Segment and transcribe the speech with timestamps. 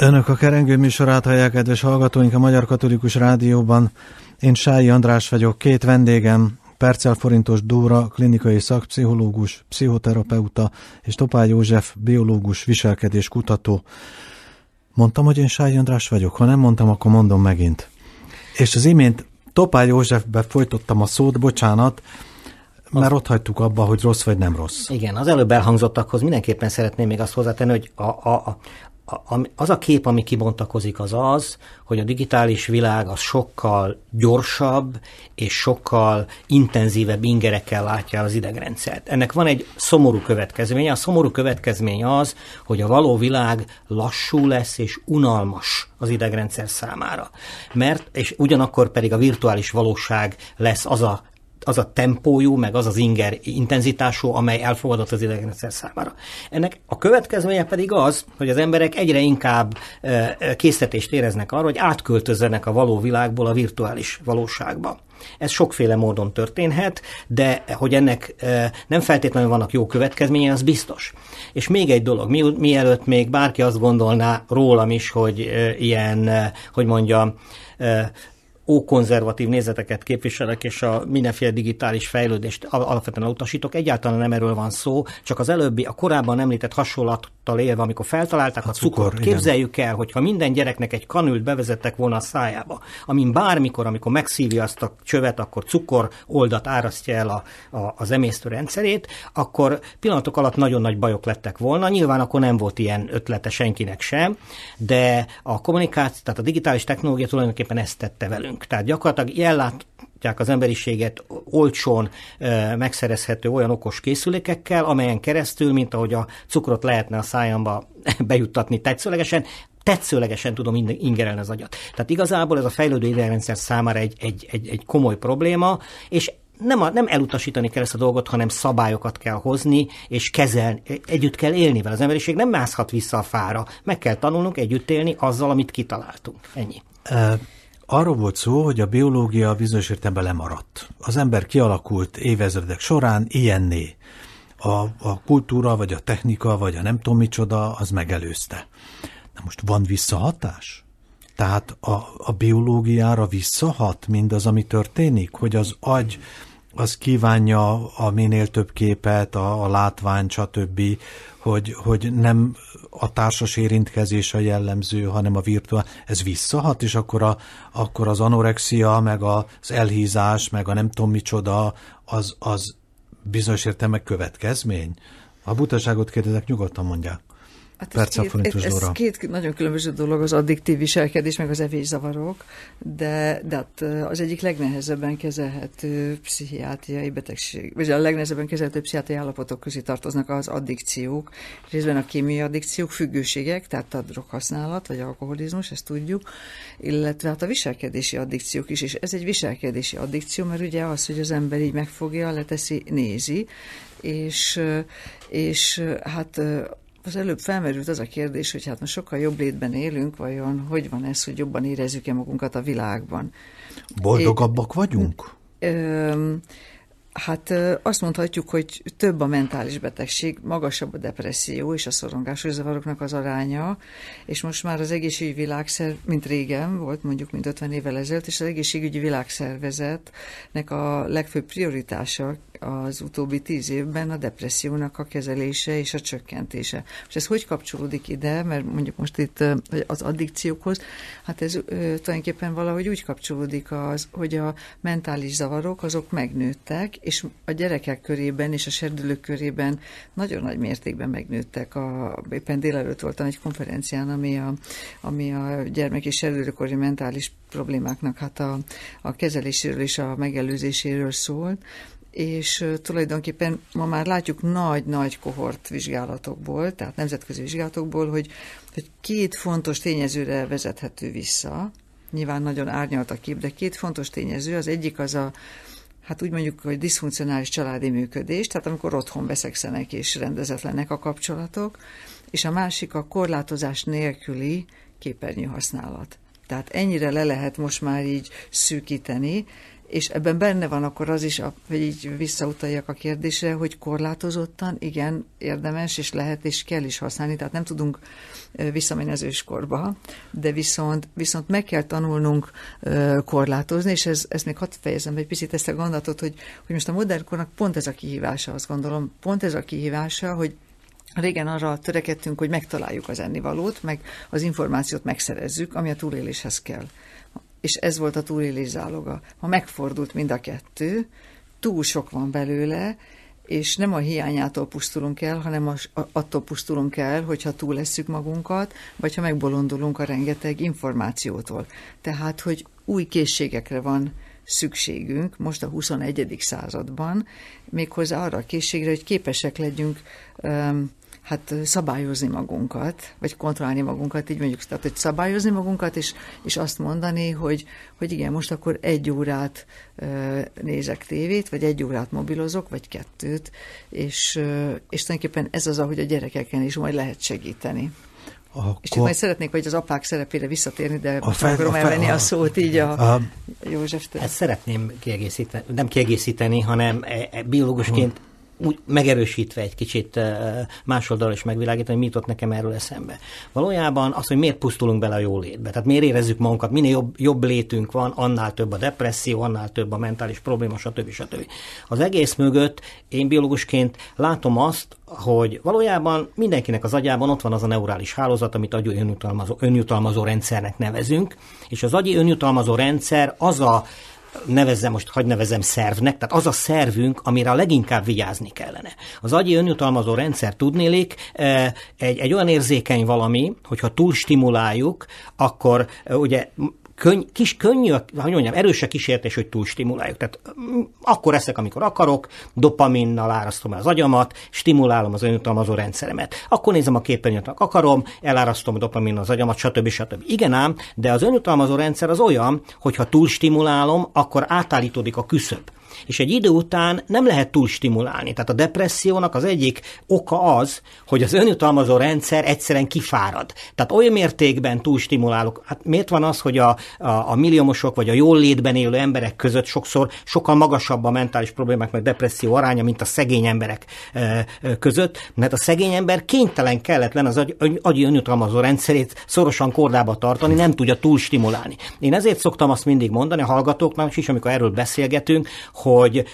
[0.00, 3.90] Önök a Kerengő műsorát hallják, kedves hallgatóink a Magyar Katolikus Rádióban.
[4.40, 10.70] Én Sályi András vagyok, két vendégem, Percel Forintos Dóra, klinikai szakpszichológus, pszichoterapeuta,
[11.02, 13.82] és Topály József, biológus, viselkedés kutató.
[14.94, 17.88] Mondtam, hogy én Sályi András vagyok, ha nem mondtam, akkor mondom megint.
[18.56, 22.02] És az imént Topály Józsefbe folytottam a szót, bocsánat,
[22.90, 24.88] mert ott hagytuk abba, hogy rossz vagy nem rossz.
[24.88, 28.58] Igen, az előbb elhangzottakhoz mindenképpen szeretném még azt hozzátenni, hogy a, a,
[29.56, 35.00] az a kép, ami kibontakozik, az az, hogy a digitális világ az sokkal gyorsabb
[35.34, 39.08] és sokkal intenzívebb ingerekkel látja az idegrendszert.
[39.08, 40.92] Ennek van egy szomorú következménye.
[40.92, 47.30] A szomorú következmény az, hogy a való világ lassú lesz és unalmas az idegrendszer számára.
[47.72, 51.22] Mert, és ugyanakkor pedig a virtuális valóság lesz az a
[51.64, 56.14] az a tempójú, meg az az inger intenzitású, amely elfogadott az idegenrendszer számára.
[56.50, 59.78] Ennek a következménye pedig az, hogy az emberek egyre inkább
[60.56, 64.98] készítést éreznek arra, hogy átköltözzenek a való világból a virtuális valóságba.
[65.38, 68.34] Ez sokféle módon történhet, de hogy ennek
[68.86, 71.12] nem feltétlenül vannak jó következménye, az biztos.
[71.52, 76.86] És még egy dolog, mi, mielőtt még bárki azt gondolná rólam is, hogy ilyen, hogy
[76.86, 77.34] mondjam,
[78.68, 83.74] ókonzervatív nézeteket képviselek, és a mindenféle digitális fejlődést alapvetően utasítok.
[83.74, 86.74] Egyáltalán nem erről van szó, csak az előbbi, a korábban említett
[87.48, 91.42] hasonlattal élve, amikor feltalálták a, a cukor, cukor képzeljük el, hogyha minden gyereknek egy kanült
[91.42, 97.14] bevezettek volna a szájába, amin bármikor, amikor megszívja azt a csövet, akkor cukor oldat árasztja
[97.14, 97.42] el a,
[97.76, 101.88] a, az emésztő rendszerét, akkor pillanatok alatt nagyon nagy bajok lettek volna.
[101.88, 104.36] Nyilván akkor nem volt ilyen ötlete senkinek sem,
[104.76, 108.64] de a kommunikáció, tehát a digitális technológia tulajdonképpen ezt tette velünk.
[108.64, 109.38] Tehát gyakorlatilag
[110.20, 112.10] ellátják az emberiséget olcsón
[112.76, 117.88] megszerezhető olyan okos készülékekkel, amelyen keresztül, mint ahogy a cukrot lehetne a szájamba
[118.26, 119.44] bejuttatni tetszőlegesen,
[119.82, 121.76] tetszőlegesen tudom ingerelni az agyat.
[121.90, 126.82] Tehát igazából ez a fejlődő idegenrendszer számára egy, egy, egy, egy komoly probléma, és nem,
[126.82, 131.52] a, nem elutasítani kell ezt a dolgot, hanem szabályokat kell hozni, és kezelni, együtt kell
[131.52, 131.94] élni vele.
[131.94, 133.66] Az emberiség nem mászhat vissza a fára.
[133.84, 136.38] Meg kell tanulnunk együtt élni azzal, amit kitaláltunk.
[136.54, 136.82] Ennyi.
[137.90, 140.88] Arról volt szó, hogy a biológia bizonyos értelemben lemaradt.
[140.98, 143.96] Az ember kialakult évezredek során ilyenné.
[144.56, 144.68] A,
[144.98, 148.66] a kultúra, vagy a technika, vagy a nem tudom micsoda, az megelőzte.
[149.34, 150.84] Na most van visszahatás?
[151.36, 155.34] Tehát a, a biológiára visszahat mindaz, ami történik?
[155.34, 156.18] Hogy az agy
[156.78, 160.80] az kívánja a minél több képet, a, a látvány, stb.,
[161.38, 162.56] hogy, hogy nem
[162.90, 167.36] a társas érintkezés a jellemző, hanem a virtuál, ez visszahat, és akkor, a,
[167.72, 171.74] akkor az anorexia, meg az elhízás, meg a nem tudom micsoda,
[172.04, 172.76] az, az
[173.22, 174.94] bizonyos értelme következmény?
[175.44, 177.20] A butaságot kérdezek, nyugodtan mondják.
[177.78, 182.44] Hát ez, két, ez, ez két nagyon különböző dolog, az addiktív viselkedés, meg az evészavarok,
[182.78, 189.60] de, de hát az egyik legnehezebben kezelhető pszichiátriai betegség, vagy a legnehezebben kezelhető pszichiátriai állapotok
[189.60, 191.30] közé tartoznak az addikciók,
[191.70, 196.22] részben a kémiai addikciók, függőségek, tehát a droghasználat, vagy alkoholizmus, ezt tudjuk,
[196.80, 201.20] illetve hát a viselkedési addikciók is, és ez egy viselkedési addikció, mert ugye az, hogy
[201.20, 203.46] az ember így megfogja, leteszi, nézi,
[204.00, 204.60] és,
[205.28, 206.40] és hát
[207.08, 210.90] az előbb felmerült az a kérdés, hogy hát most sokkal jobb létben élünk, vajon hogy
[210.90, 213.32] van ez, hogy jobban érezzük-e magunkat a világban?
[214.02, 215.34] Boldogabbak é, vagyunk?
[215.58, 216.34] Ö,
[217.18, 223.00] Hát azt mondhatjuk, hogy több a mentális betegség, magasabb a depresszió és a szorongásos zavaroknak
[223.00, 223.78] az aránya,
[224.26, 228.40] és most már az egészségügyi világszerv, mint régen volt, mondjuk, mint 50 évvel ezelőtt, és
[228.40, 235.94] az egészségügyi világszervezetnek a legfőbb prioritása az utóbbi tíz évben a depressziónak a kezelése és
[235.94, 236.84] a csökkentése.
[237.08, 239.44] És ez hogy kapcsolódik ide, mert mondjuk most itt
[239.86, 240.80] az addikciókhoz,
[241.24, 247.52] hát ez tulajdonképpen valahogy úgy kapcsolódik az, hogy a mentális zavarok azok megnőttek, és a
[247.52, 249.80] gyerekek körében és a serdülők körében
[250.14, 251.74] nagyon nagy mértékben megnőttek.
[251.74, 254.52] A, éppen délelőtt voltam egy konferencián, ami a,
[255.00, 258.58] ami a gyermek és serdülőkori mentális problémáknak hát a,
[259.02, 261.62] a kezeléséről és a megelőzéséről szólt,
[262.10, 268.28] és tulajdonképpen ma már látjuk nagy-nagy kohort vizsgálatokból, tehát nemzetközi vizsgálatokból, hogy,
[268.74, 271.70] hogy két fontos tényezőre vezethető vissza.
[272.10, 274.56] Nyilván nagyon árnyalt a kép, de két fontos tényező.
[274.56, 275.32] Az egyik az a,
[276.02, 281.78] hát úgy mondjuk, hogy diszfunkcionális családi működés, tehát amikor otthon beszegszenek és rendezetlenek a kapcsolatok,
[282.30, 284.64] és a másik a korlátozás nélküli
[284.98, 286.18] képernyő használat.
[286.46, 289.44] Tehát ennyire le lehet most már így szűkíteni,
[289.88, 295.26] és ebben benne van akkor az is, hogy így visszautaljak a kérdésre, hogy korlátozottan, igen,
[295.38, 297.98] érdemes, és lehet, és kell is használni, tehát nem tudunk
[298.72, 299.96] visszamenni az őskorba,
[300.30, 302.50] de viszont, viszont meg kell tanulnunk
[303.24, 306.34] korlátozni, és ez, ezt még hadd fejezem egy picit ezt a gondolatot, hogy,
[306.66, 310.34] hogy most a modern kornak pont ez a kihívása, azt gondolom, pont ez a kihívása,
[310.34, 310.56] hogy
[311.14, 314.00] Régen arra törekedtünk, hogy megtaláljuk az ennivalót, meg
[314.30, 316.86] az információt megszerezzük, ami a túléléshez kell
[317.60, 319.20] és ez volt a túlélés záloga.
[319.38, 321.06] Ha megfordult mind a kettő,
[321.60, 322.96] túl sok van belőle,
[323.46, 325.74] és nem a hiányától pusztulunk el, hanem
[326.12, 331.66] attól pusztulunk el, hogyha túl leszük magunkat, vagy ha megbolondulunk a rengeteg információtól.
[332.00, 334.12] Tehát, hogy új készségekre van
[334.44, 336.36] szükségünk most a 21.
[336.38, 337.26] században,
[337.64, 340.02] méghozzá arra a készségre, hogy képesek legyünk
[340.42, 340.90] um,
[341.28, 346.78] hát szabályozni magunkat, vagy kontrollálni magunkat, így mondjuk, tehát hogy szabályozni magunkat, és, és azt
[346.78, 347.64] mondani, hogy,
[347.98, 349.66] hogy igen, most akkor egy órát
[350.62, 353.50] nézek tévét, vagy egy órát mobilozok, vagy kettőt,
[353.88, 354.40] és,
[354.88, 357.90] és tulajdonképpen ez az, ahogy a gyerekeken is majd lehet segíteni.
[358.52, 358.76] Akkor...
[358.80, 361.84] És itt majd szeretnék, hogy az apák szerepére visszatérni, de a fel, akarom a fel,
[361.84, 363.20] elvenni a, a szót így a, a
[363.70, 364.22] Józseftől.
[364.22, 368.20] Ezt szeretném kiegészíteni, nem kiegészíteni, hanem e, e, biológusként
[368.64, 370.20] úgy megerősítve egy kicsit
[370.84, 373.18] más oldalra is megvilágítani, mit jutott nekem erről eszembe.
[373.52, 377.44] Valójában az, hogy miért pusztulunk bele a jólétbe, tehát miért érezzük magunkat, minél jobb, jobb
[377.44, 381.10] létünk van, annál több a depresszió, annál több a mentális probléma, stb.
[381.10, 381.46] stb.
[381.88, 387.62] Az egész mögött én biológusként látom azt, hogy valójában mindenkinek az agyában ott van az
[387.62, 391.36] a neurális hálózat, amit agyi önjutalmazó, önjutalmazó rendszernek nevezünk,
[391.68, 393.84] és az agyi önjutalmazó rendszer az a
[394.46, 398.94] nevezzem most, hagy nevezem szervnek, tehát az a szervünk, amire a leginkább vigyázni kellene.
[399.20, 405.86] Az agyi önjutalmazó rendszer tudnélik eh, egy, egy olyan érzékeny valami, hogyha túl stimuláljuk, akkor
[406.04, 406.48] eh, ugye
[406.98, 410.16] könny, kis könnyű, hogy mondjam, erős a kísértés, hogy túlstimuláljuk.
[410.16, 416.34] Tehát mm, akkor eszek, amikor akarok, dopaminnal árasztom az agyamat, stimulálom az önjutalmazó rendszeremet.
[416.48, 419.88] Akkor nézem a képernyőt, akarom, elárasztom a dopaminnal az agyamat, stb.
[419.88, 420.22] stb.
[420.26, 425.70] Igen ám, de az önjutalmazó rendszer az olyan, hogy ha túlstimulálom, akkor átállítódik a küszöb
[426.06, 428.32] és egy idő után nem lehet túl stimulálni.
[428.32, 433.52] Tehát a depressziónak az egyik oka az, hogy az önjutalmazó rendszer egyszerűen kifárad.
[433.74, 435.62] Tehát olyan mértékben túl stimulálok.
[435.66, 439.36] Hát miért van az, hogy a, a, a milliómosok vagy a jól létben élő emberek
[439.36, 443.86] között sokszor sokkal magasabb a mentális problémák meg depresszió aránya, mint a szegény emberek
[444.78, 450.54] között, mert a szegény ember kénytelen kelletlen az agy, agyi önjutalmazó rendszerét szorosan kordába tartani,
[450.54, 451.76] nem tudja túl stimulálni.
[451.98, 455.87] Én ezért szoktam azt mindig mondani a hallgatóknak is, amikor erről beszélgetünk, hogy,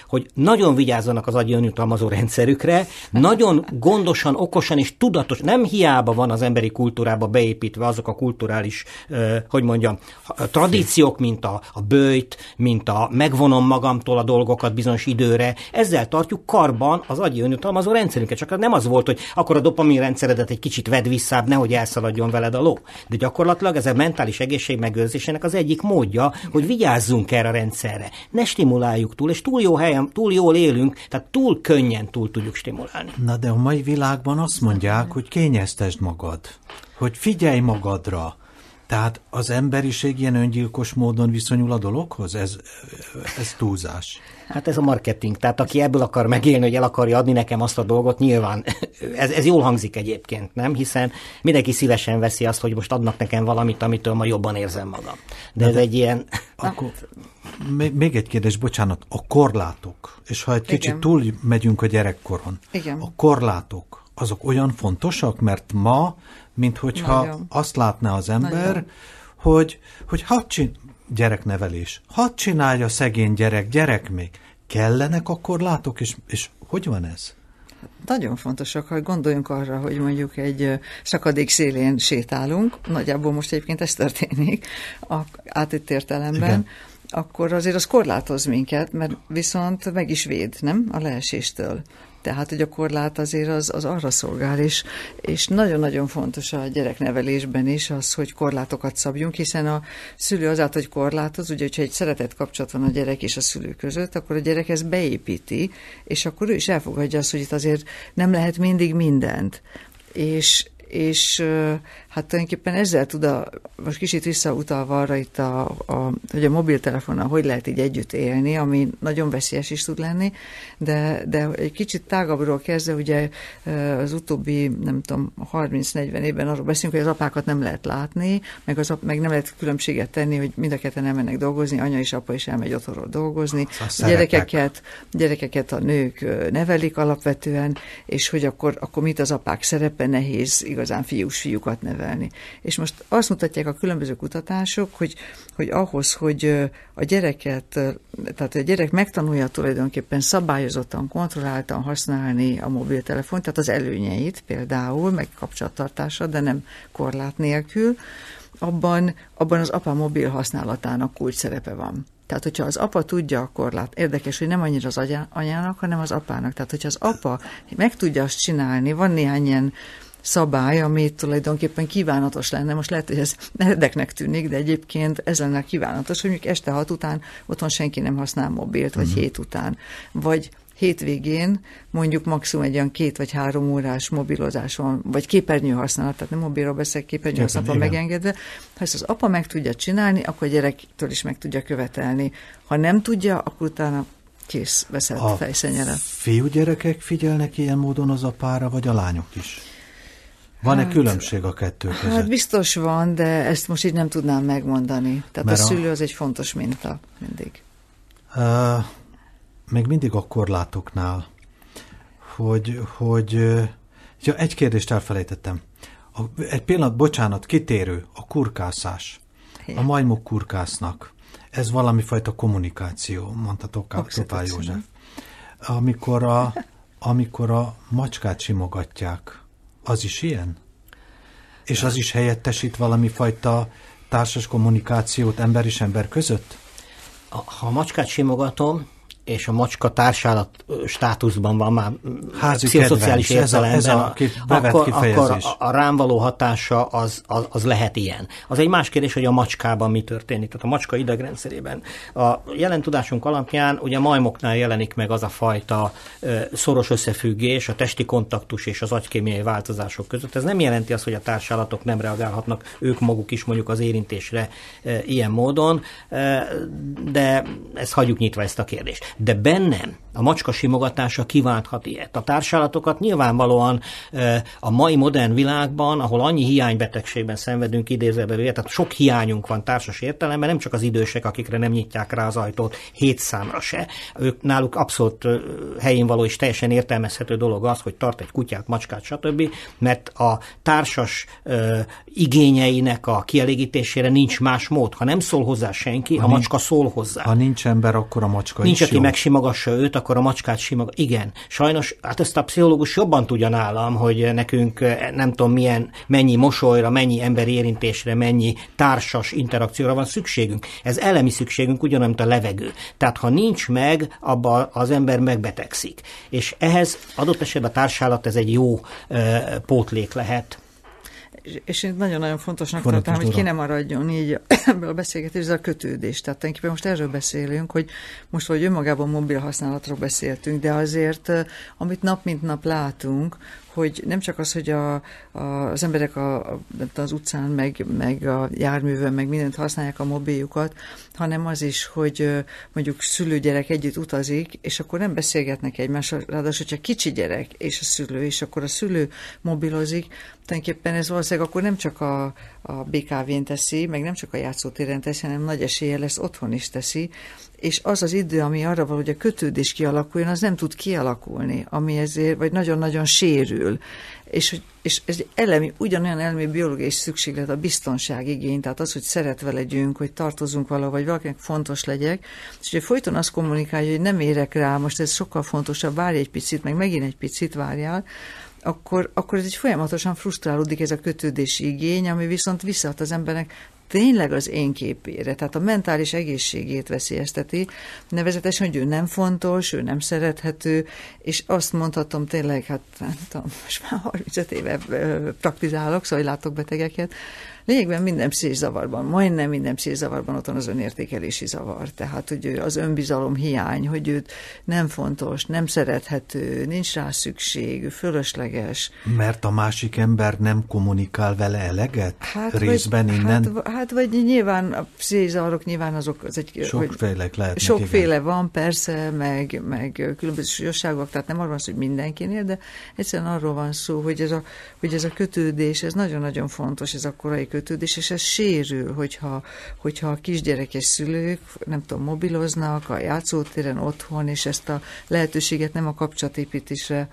[0.06, 6.30] hogy nagyon vigyázzanak az agyi önjutalmazó rendszerükre, nagyon gondosan, okosan és tudatos, nem hiába van
[6.30, 8.84] az emberi kultúrába beépítve azok a kulturális,
[9.48, 9.98] hogy mondjam,
[10.50, 16.46] tradíciók, mint a, a bőjt, mint a megvonom magamtól a dolgokat bizonyos időre, ezzel tartjuk
[16.46, 18.38] karban az agyi önjutalmazó rendszerünket.
[18.38, 22.30] Csak nem az volt, hogy akkor a dopamin rendszeredet egy kicsit vedd visszább, nehogy elszaladjon
[22.30, 22.78] veled a ló.
[23.08, 28.10] De gyakorlatilag ez a mentális egészség megőrzésének az egyik módja, hogy vigyázzunk erre a rendszerre.
[28.30, 32.54] Ne stimuláljuk túl, és túl jó helyen, túl jól élünk, tehát túl könnyen túl tudjuk
[32.54, 33.12] stimulálni.
[33.24, 36.40] Na de a mai világban azt mondják, hogy kényeztesd magad,
[36.98, 38.36] hogy figyelj magadra,
[38.86, 42.34] tehát az emberiség ilyen öngyilkos módon viszonyul a dologhoz?
[42.34, 42.56] Ez,
[43.38, 44.20] ez túlzás.
[44.48, 45.36] Hát ez a marketing.
[45.36, 48.64] Tehát aki ebből akar megélni, hogy el akarja adni nekem azt a dolgot, nyilván
[49.16, 50.74] ez, ez jól hangzik egyébként, nem?
[50.74, 55.14] Hiszen mindenki szívesen veszi azt, hogy most adnak nekem valamit, amitől ma jobban érzem magam.
[55.52, 56.24] De, de ez de, egy ilyen...
[56.56, 56.92] Akkor,
[57.92, 59.04] még egy kérdés, bocsánat.
[59.08, 61.00] A korlátok, és ha egy kicsit Igen.
[61.00, 63.00] túl megyünk a gyerekkoron, Igen.
[63.00, 66.16] a korlátok, azok olyan fontosak, mert ma
[66.54, 67.46] mint hogyha Nagyon.
[67.48, 68.86] azt látná az ember, Nagyon.
[69.36, 70.76] hogy, hogy hadd csin-
[71.08, 74.30] gyereknevelés, hadd csinálja szegény gyerek, gyerek még.
[74.66, 77.34] Kellenek akkor látok, és, és hogy van ez?
[78.06, 83.94] Nagyon fontosak, hogy gondoljunk arra, hogy mondjuk egy szakadék szélén sétálunk, nagyjából most egyébként ez
[83.94, 84.66] történik,
[85.00, 85.14] a
[85.48, 86.66] átütt értelemben, Igen.
[87.08, 90.88] akkor azért az korlátoz minket, mert viszont meg is véd, nem?
[90.92, 91.82] A leeséstől.
[92.24, 94.84] Tehát, hogy a korlát azért az, az arra szolgál, és,
[95.20, 99.82] és nagyon-nagyon fontos a gyereknevelésben is az, hogy korlátokat szabjunk, hiszen a
[100.16, 103.74] szülő azáltal, hogy korlátoz, ugye, hogyha egy szeretett kapcsolat van a gyerek és a szülő
[103.78, 105.70] között, akkor a gyerek ezt beépíti,
[106.04, 109.62] és akkor ő is elfogadja azt, hogy itt azért nem lehet mindig mindent.
[110.12, 111.44] És, és
[112.08, 113.48] hát tulajdonképpen ezzel tud a,
[113.84, 118.56] most kicsit visszautalva arra itt, a, a, hogy a mobiltelefonnal hogy lehet így együtt élni,
[118.56, 120.32] ami nagyon veszélyes is tud lenni,
[120.78, 123.28] de, de egy kicsit tágabbról kezdve, ugye
[123.98, 128.78] az utóbbi, nem tudom, 30-40 évben arról beszélünk, hogy az apákat nem lehet látni, meg,
[128.78, 132.34] az, meg nem lehet különbséget tenni, hogy mind a ketten elmennek dolgozni, anya és apa
[132.34, 139.02] is elmegy otthonról dolgozni, a gyerekeket, gyerekeket a nők nevelik alapvetően, és hogy akkor, akkor
[139.02, 142.30] mit az apák szerepe, nehéz igazán fiús fiúkat nevelni.
[142.60, 145.14] És most azt mutatják a különböző kutatások, hogy,
[145.56, 147.64] hogy ahhoz, hogy a gyereket,
[148.34, 155.28] tehát a gyerek megtanulja tulajdonképpen szabályozottan, kontrolláltan használni a mobiltelefont, tehát az előnyeit például, meg
[155.34, 157.96] kapcsolattartása, de nem korlát nélkül,
[158.58, 162.06] abban, abban az apa mobil használatának kulcs szerepe van.
[162.26, 166.10] Tehát, hogyha az apa tudja, akkor lát, érdekes, hogy nem annyira az anyának, hanem az
[166.10, 166.52] apának.
[166.52, 167.40] Tehát, hogyha az apa
[167.76, 169.72] meg tudja azt csinálni, van néhány ilyen
[170.24, 172.74] szabály, ami tulajdonképpen kívánatos lenne.
[172.74, 176.90] Most lehet, hogy ez érdeknek tűnik, de egyébként ez lenne kívánatos, hogy mondjuk este hat
[176.90, 179.20] után otthon senki nem használ mobilt, vagy uh-huh.
[179.20, 179.76] hét után.
[180.12, 186.16] Vagy hétvégén mondjuk maximum egy olyan két vagy három órás mobilozás van, vagy képernyő használat,
[186.16, 188.30] tehát nem mobilról beszélek, képernyő használat van megengedve.
[188.74, 192.32] Ha ezt az apa meg tudja csinálni, akkor a gyerektől is meg tudja követelni.
[192.66, 194.06] Ha nem tudja, akkor utána
[194.46, 195.92] kész, veszett a fejszennyere.
[195.98, 199.73] fiúgyerekek figyelnek ilyen módon az apára, vagy a lányok is?
[200.64, 202.12] Van-e hát, különbség a kettő között?
[202.16, 205.24] Hát biztos van, de ezt most így nem tudnám megmondani.
[205.32, 207.62] Tehát Mert a szülő az egy fontos minta mindig.
[208.36, 208.84] Uh,
[209.70, 211.26] még mindig a korlátoknál,
[212.36, 213.32] hogy, hogy
[214.22, 215.60] ja, egy kérdést elfelejtettem.
[216.14, 219.20] A, egy pillanat, bocsánat, kitérő, a kurkászás.
[219.76, 221.12] A majmok kurkásznak.
[221.50, 224.84] Ez valami fajta kommunikáció, mondta Topál József.
[225.58, 226.54] Amikor a,
[226.98, 229.43] amikor a macskát simogatják,
[229.84, 230.56] az is ilyen?
[231.64, 233.68] És az is helyettesít valami fajta
[234.08, 236.56] társas kommunikációt ember és ember között?
[237.28, 238.88] Ha a macskát simogatom,
[239.24, 240.48] és a macska társállat
[240.86, 241.92] státuszban van már
[242.40, 247.22] Házi pszichoszociális értelemben, ez a, ez a akkor, akkor a, a rám való hatása az,
[247.26, 248.28] az, az lehet ilyen.
[248.48, 250.48] Az egy más kérdés, hogy a macskában mi történik.
[250.48, 251.82] Tehát a macska idegrendszerében.
[252.14, 255.92] A jelen tudásunk alapján ugye majmoknál jelenik meg az a fajta
[256.52, 260.34] szoros összefüggés, a testi kontaktus és az agykémiai változások között.
[260.34, 264.48] Ez nem jelenti azt, hogy a társállatok nem reagálhatnak ők maguk is mondjuk az érintésre
[265.06, 265.82] ilyen módon,
[267.12, 272.16] de ezt hagyjuk nyitva ezt a kérdést de bennem a macska simogatása kiválthat ilyet.
[272.16, 273.80] A társálatokat nyilvánvalóan
[274.60, 280.48] a mai modern világban, ahol annyi hiánybetegségben szenvedünk idézőbelül, tehát sok hiányunk van társas értelemben,
[280.48, 283.88] nem csak az idősek, akikre nem nyitják rá az ajtót hét számra se.
[284.18, 285.26] Ők náluk abszolút
[285.80, 289.42] helyén való és teljesen értelmezhető dolog az, hogy tart egy kutyát, macskát, stb.,
[289.78, 294.94] mert a társas ö, igényeinek a kielégítésére nincs más mód.
[294.94, 297.22] Ha nem szól hozzá senki, ha a nincs, macska szól hozzá.
[297.22, 300.90] Ha nincs ember, akkor a macska nincs, is aki megsimagassa őt, akkor a macskát simag.
[300.94, 305.90] Igen, sajnos, hát ezt a pszichológus jobban tudja nálam, hogy nekünk eh, nem tudom milyen,
[306.06, 310.66] mennyi mosolyra, mennyi emberi érintésre, mennyi társas interakcióra van szükségünk.
[310.82, 312.72] Ez elemi szükségünk, ugyanolyan, mint a levegő.
[312.96, 316.00] Tehát ha nincs meg, abba az ember megbetegszik.
[316.28, 320.58] És ehhez adott esetben a társállat ez egy jó uh, pótlék lehet
[321.64, 325.48] és én nagyon-nagyon fontosnak Fontos tartom, hogy ki nem maradjon így ebből a beszélgetés, ez
[325.48, 326.20] a kötődés.
[326.20, 327.90] Tehát tulajdonképpen most erről beszélünk, hogy
[328.30, 331.32] most, hogy önmagában mobil használatról beszéltünk, de azért,
[331.76, 333.36] amit nap mint nap látunk,
[333.74, 334.94] hogy nem csak az, hogy a,
[335.32, 336.60] a, az emberek a, a,
[336.94, 340.74] az utcán, meg, meg a járművön, meg mindent használják a mobiljukat,
[341.14, 346.82] hanem az is, hogy mondjuk szülőgyerek együtt utazik, és akkor nem beszélgetnek egymással, ráadásul, hogyha
[346.82, 349.10] kicsi gyerek és a szülő, és akkor a szülő
[349.40, 350.06] mobilozik,
[350.46, 352.24] tulajdonképpen ez valószínűleg akkor nem csak a,
[352.62, 356.70] a BKV-n teszi, meg nem csak a játszótéren teszi, hanem nagy esélye lesz otthon is
[356.70, 357.10] teszi,
[357.64, 361.66] és az az idő, ami arra van, hogy a kötődés kialakuljon, az nem tud kialakulni,
[361.68, 363.78] ami ezért, vagy nagyon-nagyon sérül.
[364.24, 369.52] És, és ez elemi, ugyanolyan elemi biológiai szükséglet a biztonság igény, tehát az, hogy szeretve
[369.52, 372.26] legyünk, hogy tartozunk valahol, vagy valakinek fontos legyek,
[372.60, 376.30] és ugye folyton azt kommunikálja, hogy nem érek rá, most ez sokkal fontosabb, várj egy
[376.30, 378.04] picit, meg megint egy picit várjál,
[378.64, 383.52] akkor, akkor ez egy folyamatosan frusztrálódik ez a kötődési igény, ami viszont visszaad az embernek
[383.88, 387.66] tényleg az én képére, tehát a mentális egészségét veszélyezteti,
[388.08, 390.86] nevezetesen, hogy ő nem fontos, ő nem szerethető,
[391.18, 394.78] és azt mondhatom tényleg, hát nem tudom, most már 35 éve
[395.40, 397.14] praktizálok, szóval látok betegeket,
[397.64, 401.88] lényegben minden zavarban, majdnem minden zavarban ott van az önértékelési zavar.
[401.88, 404.32] Tehát, hogy az önbizalom hiány, hogy őt
[404.64, 408.90] nem fontos, nem szerethető, nincs rá szükség, fölösleges.
[409.16, 412.14] Mert a másik ember nem kommunikál vele eleget?
[412.18, 413.54] Hát, részben vagy, innen?
[413.54, 414.86] Hát, hát, vagy nyilván a
[415.26, 416.60] zavarok nyilván azok az egy...
[416.64, 417.58] Sokféle lehet.
[417.58, 418.24] Sokféle igen.
[418.24, 422.58] van, persze, meg, meg különböző súlyosságok, tehát nem arról van szó, hogy mindenkinél, de
[422.96, 424.42] egyszerűen arról van szó, hogy ez a,
[424.80, 429.42] hogy ez a kötődés, ez nagyon-nagyon fontos, ez a korai kötődés, és ez sérül, hogyha,
[429.76, 435.86] hogyha a kisgyerekes szülők, nem tudom, mobiloznak a játszótéren otthon, és ezt a lehetőséget nem
[435.86, 437.08] a kapcsolatépítésre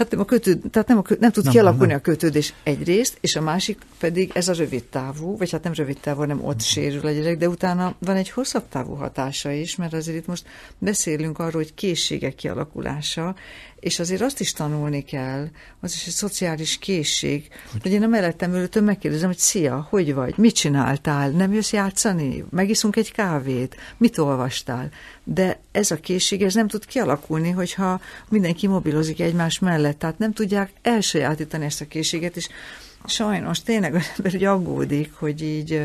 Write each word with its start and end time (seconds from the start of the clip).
Hát 0.00 0.10
nem, 0.10 0.20
a 0.20 0.24
kötőd, 0.24 0.60
tehát 0.70 0.88
nem, 0.88 0.98
a, 0.98 1.02
nem 1.20 1.30
tud 1.30 1.44
nem, 1.44 1.52
kialakulni 1.52 1.86
nem. 1.86 1.96
a 1.96 2.00
kötődés 2.00 2.54
egyrészt, 2.62 3.18
és 3.20 3.36
a 3.36 3.40
másik 3.40 3.78
pedig 3.98 4.30
ez 4.34 4.48
a 4.48 4.52
rövid 4.52 4.84
távú, 4.84 5.36
vagy 5.36 5.50
hát 5.50 5.62
nem 5.62 5.72
rövid 5.72 5.98
távú, 6.00 6.18
hanem 6.18 6.44
ott 6.44 6.60
sérül 6.60 7.06
a 7.06 7.10
gyerek, 7.10 7.38
de 7.38 7.48
utána 7.48 7.94
van 7.98 8.16
egy 8.16 8.30
hosszabb 8.30 8.68
távú 8.68 8.94
hatása 8.94 9.50
is, 9.50 9.76
mert 9.76 9.92
azért 9.92 10.16
itt 10.16 10.26
most 10.26 10.46
beszélünk 10.78 11.38
arról, 11.38 11.62
hogy 11.62 11.74
készségek 11.74 12.34
kialakulása, 12.34 13.34
és 13.80 13.98
azért 13.98 14.20
azt 14.20 14.40
is 14.40 14.52
tanulni 14.52 15.02
kell, 15.02 15.48
az 15.80 15.92
is 15.94 16.06
egy 16.06 16.12
szociális 16.12 16.78
készség, 16.78 17.48
hogy, 17.72 17.82
hogy 17.82 17.92
én 17.92 18.02
a 18.02 18.06
mellettem 18.06 18.52
ülőtől 18.52 18.82
megkérdezem, 18.82 19.28
hogy 19.28 19.38
szia, 19.38 19.86
hogy 19.90 20.14
vagy, 20.14 20.34
mit 20.36 20.54
csináltál, 20.54 21.30
nem 21.30 21.52
jössz 21.52 21.72
játszani, 21.72 22.44
megiszunk 22.50 22.96
egy 22.96 23.12
kávét, 23.12 23.76
mit 23.96 24.18
olvastál. 24.18 24.90
De 25.24 25.60
ez 25.72 25.90
a 25.90 25.96
készség, 25.96 26.42
ez 26.42 26.54
nem 26.54 26.68
tud 26.68 26.86
kialakulni, 26.86 27.50
hogyha 27.50 28.00
mindenki 28.28 28.66
mobilozik 28.66 29.20
egymás 29.20 29.58
mellett, 29.58 29.98
tehát 29.98 30.18
nem 30.18 30.32
tudják 30.32 30.70
elsajátítani 30.82 31.64
ezt 31.64 31.80
a 31.80 31.86
készséget, 31.86 32.36
és 32.36 32.48
Sajnos, 33.04 33.62
tényleg 33.62 33.94
az 33.94 34.12
ember 34.16 34.34
úgy 34.34 34.44
aggódik, 34.44 35.12
hogy 35.14 35.42
így, 35.42 35.82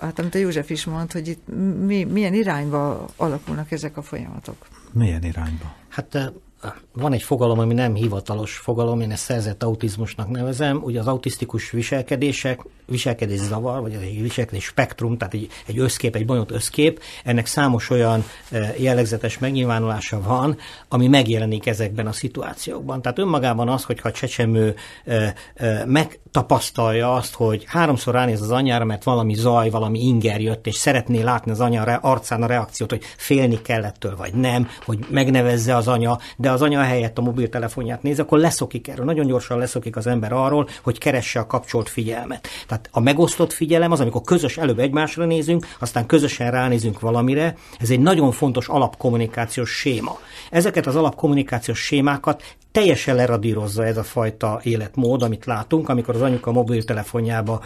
hát 0.00 0.18
amit 0.18 0.34
a 0.34 0.38
József 0.38 0.70
is 0.70 0.84
mond, 0.84 1.12
hogy 1.12 1.28
itt 1.28 1.46
mi, 1.86 2.04
milyen 2.04 2.34
irányba 2.34 3.08
alakulnak 3.16 3.72
ezek 3.72 3.96
a 3.96 4.02
folyamatok. 4.02 4.66
Milyen 4.92 5.24
irányba? 5.24 5.74
Hát 5.88 6.32
van 6.92 7.12
egy 7.12 7.22
fogalom, 7.22 7.58
ami 7.58 7.74
nem 7.74 7.94
hivatalos 7.94 8.56
fogalom, 8.56 9.00
én 9.00 9.10
ezt 9.10 9.22
szerzett 9.22 9.62
autizmusnak 9.62 10.30
nevezem, 10.30 10.80
ugye 10.82 11.00
az 11.00 11.06
autisztikus 11.06 11.70
viselkedések, 11.70 12.60
viselkedés 12.86 13.38
zavar, 13.38 13.80
vagy 13.80 13.92
egy 13.92 14.22
viselkedés 14.22 14.64
spektrum, 14.64 15.18
tehát 15.18 15.34
egy, 15.34 15.48
egy 15.66 15.78
összkép, 15.78 16.14
egy 16.14 16.26
bonyolult 16.26 16.50
összkép, 16.50 17.00
ennek 17.24 17.46
számos 17.46 17.90
olyan 17.90 18.24
e, 18.50 18.74
jellegzetes 18.78 19.38
megnyilvánulása 19.38 20.20
van, 20.22 20.56
ami 20.88 21.06
megjelenik 21.06 21.66
ezekben 21.66 22.06
a 22.06 22.12
szituációkban. 22.12 23.02
Tehát 23.02 23.18
önmagában 23.18 23.68
az, 23.68 23.84
hogyha 23.84 24.08
a 24.08 24.12
csecsemő 24.12 24.74
e, 25.04 25.34
e, 25.54 25.84
megtapasztalja 25.86 27.14
azt, 27.14 27.34
hogy 27.34 27.64
háromszor 27.66 28.14
ránéz 28.14 28.40
az 28.40 28.50
anyára, 28.50 28.84
mert 28.84 29.04
valami 29.04 29.34
zaj, 29.34 29.70
valami 29.70 29.98
inger 29.98 30.40
jött, 30.40 30.66
és 30.66 30.74
szeretné 30.74 31.22
látni 31.22 31.50
az 31.50 31.60
anya 31.60 31.82
arcán 31.82 32.42
a 32.42 32.46
reakciót, 32.46 32.90
hogy 32.90 33.02
félni 33.16 33.62
kellettől, 33.62 34.16
vagy 34.16 34.34
nem, 34.34 34.68
hogy 34.84 35.06
megnevezze 35.10 35.76
az 35.76 35.88
anya, 35.88 36.18
de 36.46 36.52
az 36.52 36.62
anya 36.62 36.80
helyett 36.80 37.18
a 37.18 37.22
mobiltelefonját 37.22 38.02
néz, 38.02 38.20
akkor 38.20 38.38
leszokik 38.38 38.88
erről. 38.88 39.04
Nagyon 39.04 39.26
gyorsan 39.26 39.58
leszokik 39.58 39.96
az 39.96 40.06
ember 40.06 40.32
arról, 40.32 40.68
hogy 40.82 40.98
keresse 40.98 41.40
a 41.40 41.46
kapcsolt 41.46 41.88
figyelmet. 41.88 42.48
Tehát 42.66 42.88
a 42.92 43.00
megosztott 43.00 43.52
figyelem 43.52 43.92
az, 43.92 44.00
amikor 44.00 44.22
közös 44.22 44.58
előbb 44.58 44.78
egymásra 44.78 45.24
nézünk, 45.24 45.66
aztán 45.78 46.06
közösen 46.06 46.50
ránézünk 46.50 47.00
valamire. 47.00 47.56
Ez 47.80 47.90
egy 47.90 48.00
nagyon 48.00 48.32
fontos 48.32 48.68
alapkommunikációs 48.68 49.70
séma. 49.70 50.18
Ezeket 50.50 50.86
az 50.86 50.96
alapkommunikációs 50.96 51.78
sémákat 51.78 52.42
teljesen 52.76 53.14
leradírozza 53.14 53.86
ez 53.86 53.96
a 53.96 54.02
fajta 54.02 54.60
életmód, 54.62 55.22
amit 55.22 55.44
látunk, 55.44 55.88
amikor 55.88 56.14
az 56.14 56.22
anyuka 56.22 56.52
mobiltelefonjába 56.52 57.60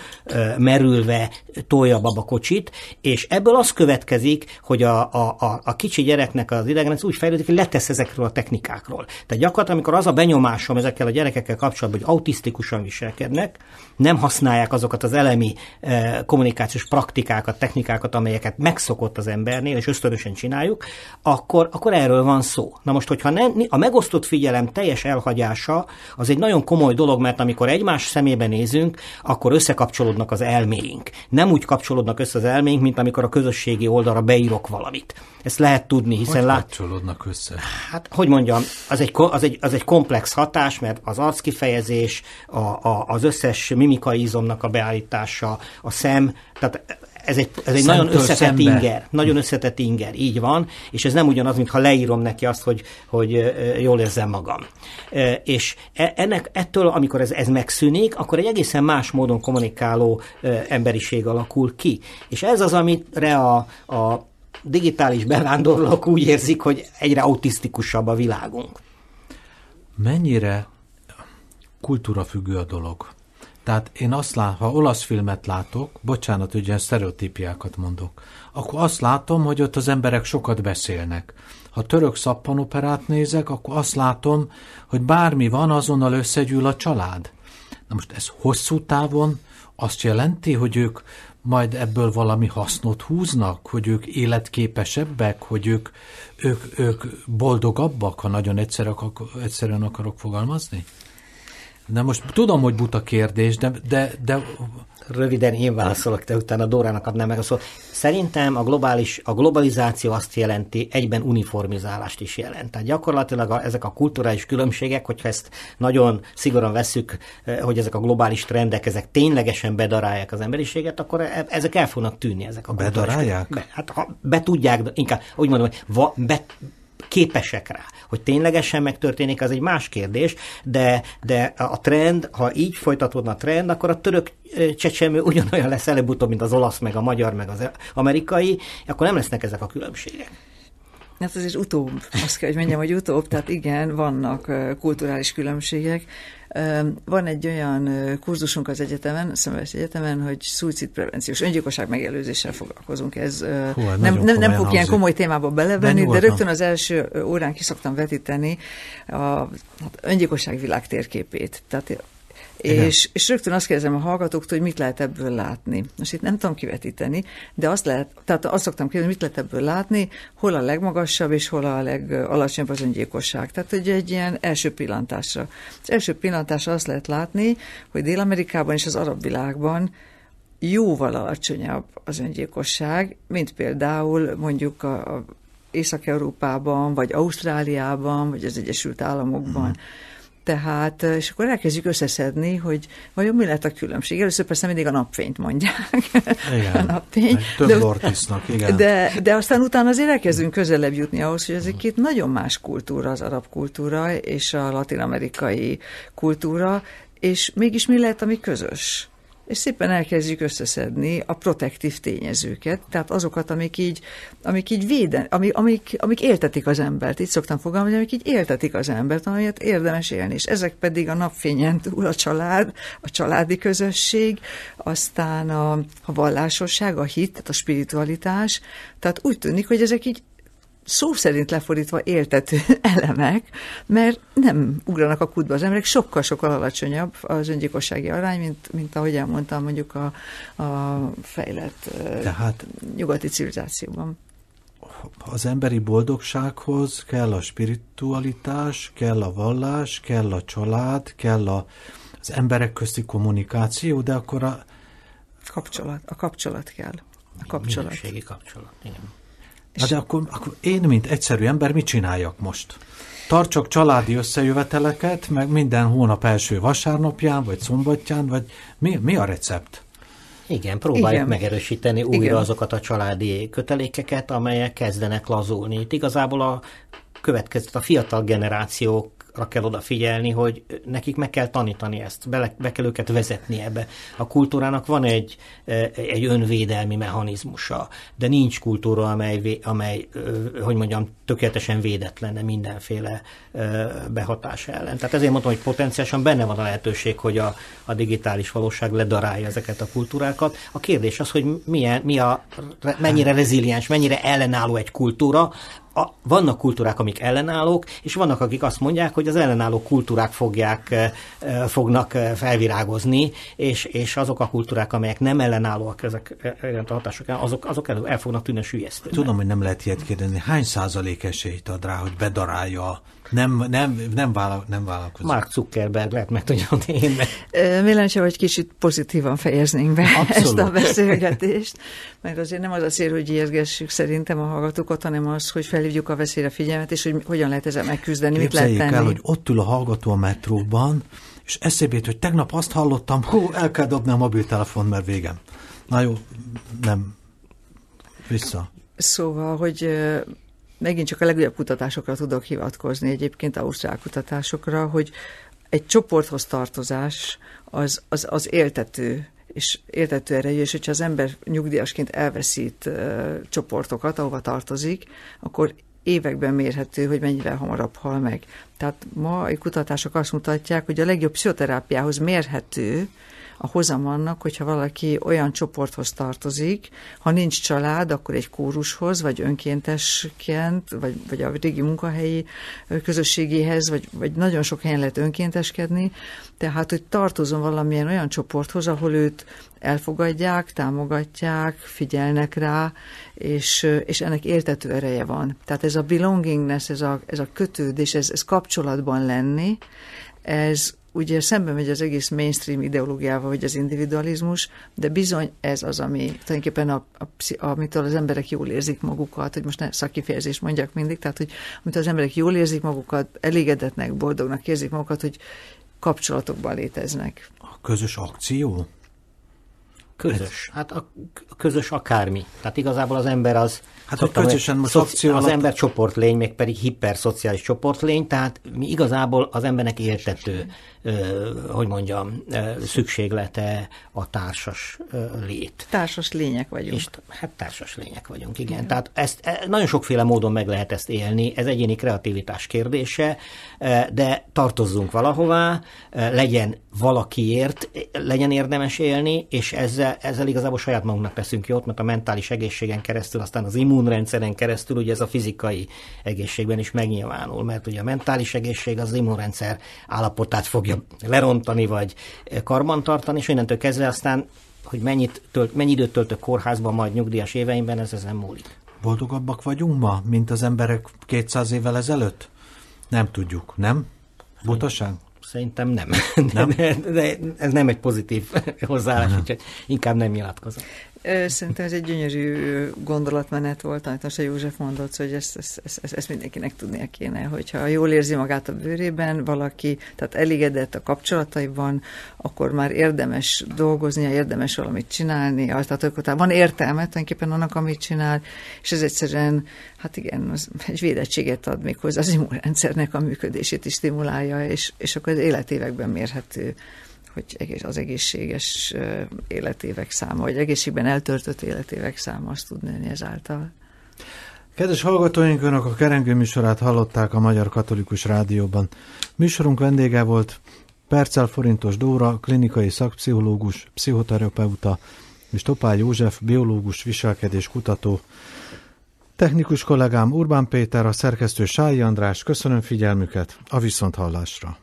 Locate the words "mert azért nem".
332.21-332.73